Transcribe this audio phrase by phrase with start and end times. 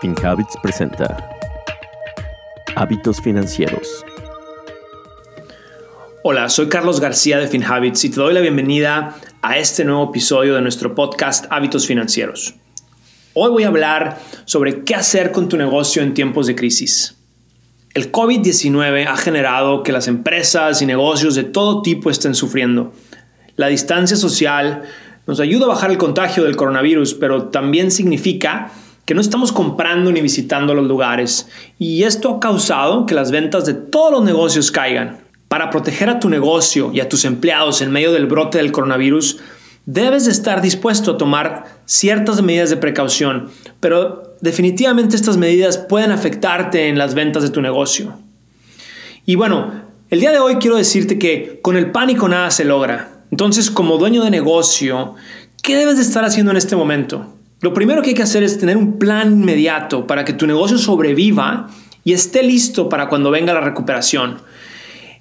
[0.00, 1.30] FinHabits presenta
[2.74, 4.04] Hábitos Financieros.
[6.22, 10.54] Hola, soy Carlos García de FinHabits y te doy la bienvenida a este nuevo episodio
[10.54, 12.56] de nuestro podcast Hábitos Financieros.
[13.32, 17.16] Hoy voy a hablar sobre qué hacer con tu negocio en tiempos de crisis.
[17.94, 22.92] El COVID-19 ha generado que las empresas y negocios de todo tipo estén sufriendo.
[23.56, 24.82] La distancia social
[25.26, 28.72] nos ayuda a bajar el contagio del coronavirus, pero también significa
[29.06, 33.64] que no estamos comprando ni visitando los lugares y esto ha causado que las ventas
[33.64, 35.18] de todos los negocios caigan.
[35.48, 39.38] Para proteger a tu negocio y a tus empleados en medio del brote del coronavirus,
[39.86, 46.10] debes de estar dispuesto a tomar ciertas medidas de precaución, pero definitivamente estas medidas pueden
[46.10, 48.18] afectarte en las ventas de tu negocio.
[49.24, 49.70] Y bueno,
[50.10, 53.12] el día de hoy quiero decirte que con el pánico nada se logra.
[53.30, 55.14] Entonces, como dueño de negocio,
[55.62, 57.35] ¿qué debes de estar haciendo en este momento?
[57.60, 60.78] Lo primero que hay que hacer es tener un plan inmediato para que tu negocio
[60.78, 61.68] sobreviva
[62.04, 64.38] y esté listo para cuando venga la recuperación.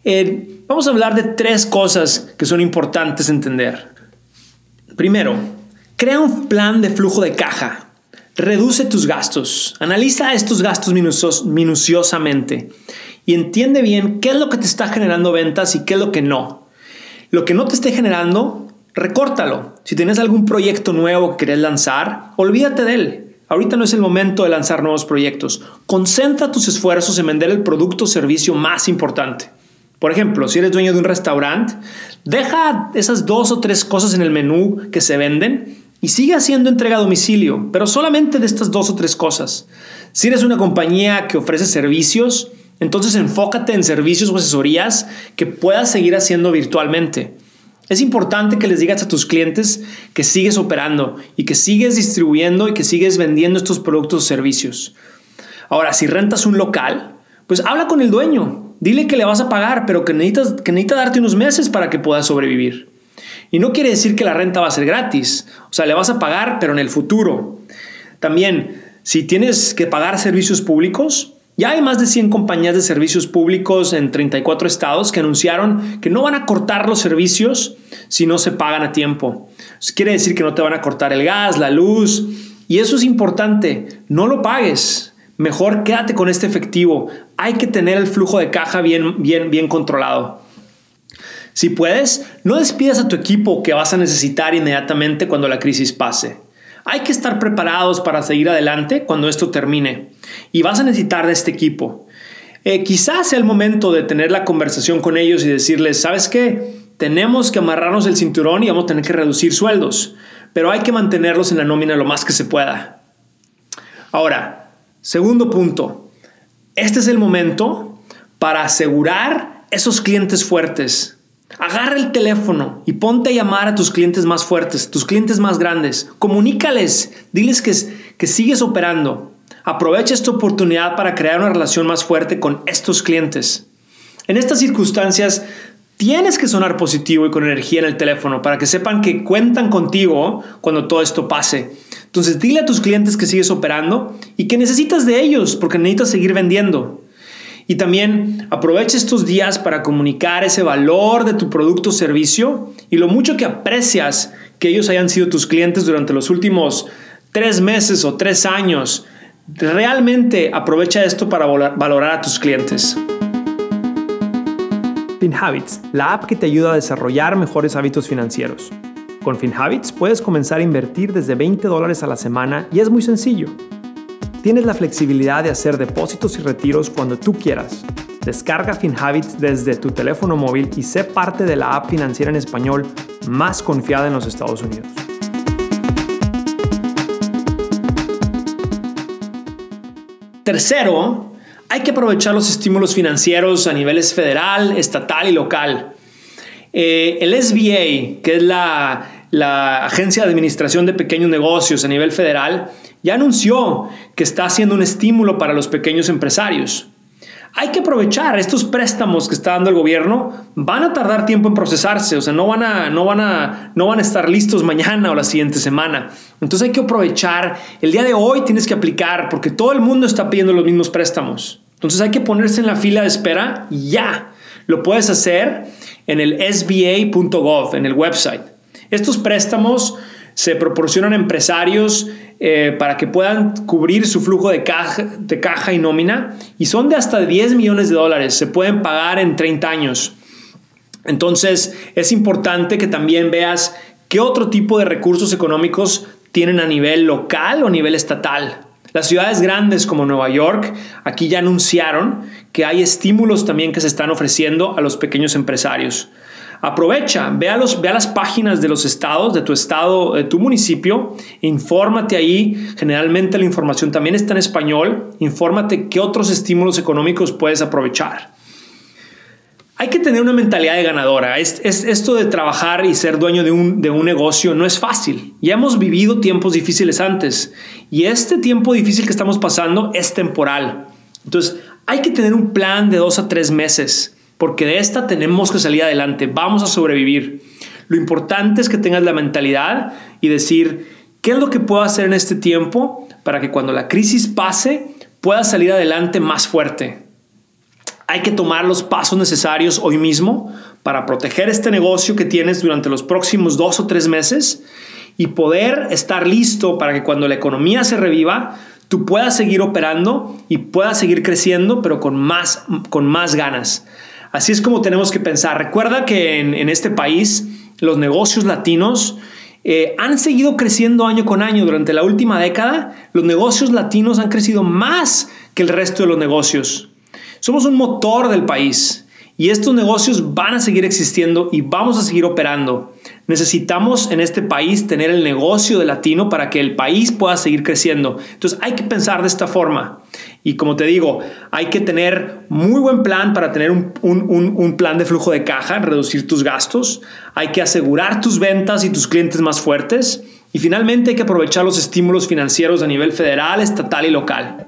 [0.03, 3.89] Eh, vamos a hablar de tres cosas que son importantes entender.
[4.95, 5.35] Primero,
[5.95, 7.89] crea un plan de flujo de caja.
[8.35, 9.75] Reduce tus gastos.
[9.79, 10.93] Analiza estos gastos
[11.45, 12.69] minuciosamente
[13.25, 16.11] y entiende bien qué es lo que te está generando ventas y qué es lo
[16.11, 16.67] que no.
[17.31, 18.64] Lo que no te esté generando,
[18.95, 19.75] recórtalo.
[19.83, 23.35] Si tienes algún proyecto nuevo que querés lanzar, olvídate de él.
[23.47, 25.61] Ahorita no es el momento de lanzar nuevos proyectos.
[25.85, 29.51] Concentra tus esfuerzos en vender el producto o servicio más importante.
[29.99, 31.75] Por ejemplo, si eres dueño de un restaurante,
[32.23, 36.69] deja esas dos o tres cosas en el menú que se venden y sigue haciendo
[36.69, 39.67] entrega a domicilio, pero solamente de estas dos o tres cosas.
[40.11, 45.91] Si eres una compañía que ofrece servicios, entonces enfócate en servicios o asesorías que puedas
[45.91, 47.33] seguir haciendo virtualmente.
[47.87, 49.83] Es importante que les digas a tus clientes
[50.13, 54.95] que sigues operando y que sigues distribuyendo y que sigues vendiendo estos productos o servicios.
[55.69, 57.15] Ahora, si rentas un local,
[57.47, 58.73] pues habla con el dueño.
[58.79, 61.89] Dile que le vas a pagar, pero que, necesitas, que necesita darte unos meses para
[61.89, 62.89] que puedas sobrevivir.
[63.51, 65.47] Y no quiere decir que la renta va a ser gratis.
[65.69, 67.59] O sea, le vas a pagar, pero en el futuro.
[68.19, 73.27] También, si tienes que pagar servicios públicos, ya hay más de 100 compañías de servicios
[73.27, 77.77] públicos en 34 estados que anunciaron que no van a cortar los servicios
[78.09, 79.49] si no se pagan a tiempo.
[79.79, 82.27] Eso quiere decir que no te van a cortar el gas, la luz.
[82.67, 84.01] Y eso es importante.
[84.09, 85.13] No lo pagues.
[85.37, 87.07] Mejor quédate con este efectivo.
[87.37, 90.41] Hay que tener el flujo de caja bien, bien, bien controlado.
[91.53, 95.93] Si puedes, no despidas a tu equipo que vas a necesitar inmediatamente cuando la crisis
[95.93, 96.44] pase.
[96.85, 100.11] Hay que estar preparados para seguir adelante cuando esto termine
[100.51, 102.05] y vas a necesitar de este equipo.
[102.63, 106.85] Eh, quizás sea el momento de tener la conversación con ellos y decirles, ¿sabes qué?
[106.97, 110.15] Tenemos que amarrarnos el cinturón y vamos a tener que reducir sueldos,
[110.53, 113.03] pero hay que mantenerlos en la nómina lo más que se pueda.
[114.11, 116.11] Ahora, segundo punto,
[116.75, 117.99] este es el momento
[118.37, 121.14] para asegurar esos clientes fuertes
[121.59, 125.59] Agarra el teléfono y ponte a llamar a tus clientes más fuertes, tus clientes más
[125.59, 126.09] grandes.
[126.19, 127.73] Comunícales, diles que,
[128.17, 129.31] que sigues operando.
[129.63, 133.67] Aprovecha esta oportunidad para crear una relación más fuerte con estos clientes.
[134.27, 135.45] En estas circunstancias,
[135.97, 139.69] tienes que sonar positivo y con energía en el teléfono para que sepan que cuentan
[139.69, 141.71] contigo cuando todo esto pase.
[142.05, 146.09] Entonces, dile a tus clientes que sigues operando y que necesitas de ellos porque necesitas
[146.09, 147.01] seguir vendiendo.
[147.67, 152.97] Y también aprovecha estos días para comunicar ese valor de tu producto o servicio y
[152.97, 156.87] lo mucho que aprecias que ellos hayan sido tus clientes durante los últimos
[157.31, 159.05] tres meses o tres años.
[159.47, 162.95] Realmente aprovecha esto para valorar a tus clientes.
[165.19, 168.71] FinHabits, la app que te ayuda a desarrollar mejores hábitos financieros.
[169.23, 173.01] Con FinHabits puedes comenzar a invertir desde 20 dólares a la semana y es muy
[173.01, 173.47] sencillo.
[174.45, 177.83] Tienes la flexibilidad de hacer depósitos y retiros cuando tú quieras.
[178.23, 182.85] Descarga FinHabits desde tu teléfono móvil y sé parte de la app financiera en español
[183.27, 184.85] más confiada en los Estados Unidos.
[190.43, 191.33] Tercero,
[191.67, 195.95] hay que aprovechar los estímulos financieros a niveles federal, estatal y local.
[196.71, 202.11] Eh, el SBA, que es la, la Agencia de Administración de Pequeños Negocios a nivel
[202.11, 202.69] federal,
[203.05, 206.87] ya anunció que está haciendo un estímulo para los pequeños empresarios.
[207.53, 211.53] Hay que aprovechar estos préstamos que está dando el gobierno, van a tardar tiempo en
[211.53, 215.11] procesarse, o sea, no van a, no van a, no van a estar listos mañana
[215.11, 216.09] o la siguiente semana.
[216.41, 220.07] Entonces hay que aprovechar, el día de hoy tienes que aplicar porque todo el mundo
[220.07, 221.61] está pidiendo los mismos préstamos.
[221.75, 224.31] Entonces hay que ponerse en la fila de espera ya.
[224.65, 225.67] Lo puedes hacer
[226.07, 228.41] en el sba.gov, en el website.
[228.89, 229.95] Estos préstamos
[230.35, 232.07] se proporcionan empresarios
[232.39, 236.89] eh, para que puedan cubrir su flujo de caja, de caja y nómina y son
[236.89, 240.13] de hasta 10 millones de dólares, se pueden pagar en 30 años.
[241.05, 243.75] Entonces es importante que también veas
[244.09, 248.59] qué otro tipo de recursos económicos tienen a nivel local o a nivel estatal.
[248.91, 250.73] Las ciudades grandes como Nueva York
[251.05, 256.09] aquí ya anunciaron que hay estímulos también que se están ofreciendo a los pequeños empresarios.
[256.65, 260.39] Aprovecha, ve a, los, ve las páginas de los estados, de tu estado, de tu
[260.39, 262.55] municipio, infórmate ahí.
[262.75, 265.11] Generalmente la información también está en español.
[265.19, 268.33] Infórmate qué otros estímulos económicos puedes aprovechar.
[269.75, 271.37] Hay que tener una mentalidad de ganadora.
[271.37, 275.35] Es, esto de trabajar y ser dueño de un, de un negocio no es fácil.
[275.41, 277.53] Ya hemos vivido tiempos difíciles antes
[277.91, 280.87] y este tiempo difícil que estamos pasando es temporal.
[281.25, 285.51] Entonces, hay que tener un plan de dos a tres meses porque de esta tenemos
[285.51, 287.41] que salir adelante, vamos a sobrevivir.
[287.87, 290.87] Lo importante es que tengas la mentalidad y decir,
[291.21, 294.87] ¿qué es lo que puedo hacer en este tiempo para que cuando la crisis pase
[295.21, 297.03] pueda salir adelante más fuerte?
[298.07, 300.53] Hay que tomar los pasos necesarios hoy mismo
[300.83, 304.63] para proteger este negocio que tienes durante los próximos dos o tres meses
[305.17, 310.37] y poder estar listo para que cuando la economía se reviva, tú puedas seguir operando
[310.49, 313.85] y puedas seguir creciendo, pero con más, con más ganas.
[314.35, 315.57] Así es como tenemos que pensar.
[315.57, 317.47] Recuerda que en, este país
[317.79, 319.17] los negocios latinos
[319.63, 321.63] eh, han seguido creciendo año con año.
[321.63, 326.17] Durante la última década, los negocios latinos han crecido más que el resto de los
[326.17, 326.89] negocios.
[327.39, 332.01] Somos un motor del país y estos negocios van a seguir existiendo y vamos a
[332.01, 332.93] seguir operando.
[333.27, 337.63] Necesitamos en este país tener el negocio de latino para que el país pueda seguir
[337.63, 338.17] creciendo.
[338.33, 340.03] Entonces hay que pensar de esta forma.
[340.43, 345.05] Y como te digo, hay que tener muy buen plan para tener un, plan de
[345.05, 347.01] flujo de caja, reducir tus gastos.
[347.33, 350.23] Hay que asegurar tus ventas y tus clientes más fuertes.
[350.53, 354.67] Y finalmente hay que aprovechar los estímulos financieros a nivel federal, estatal y local.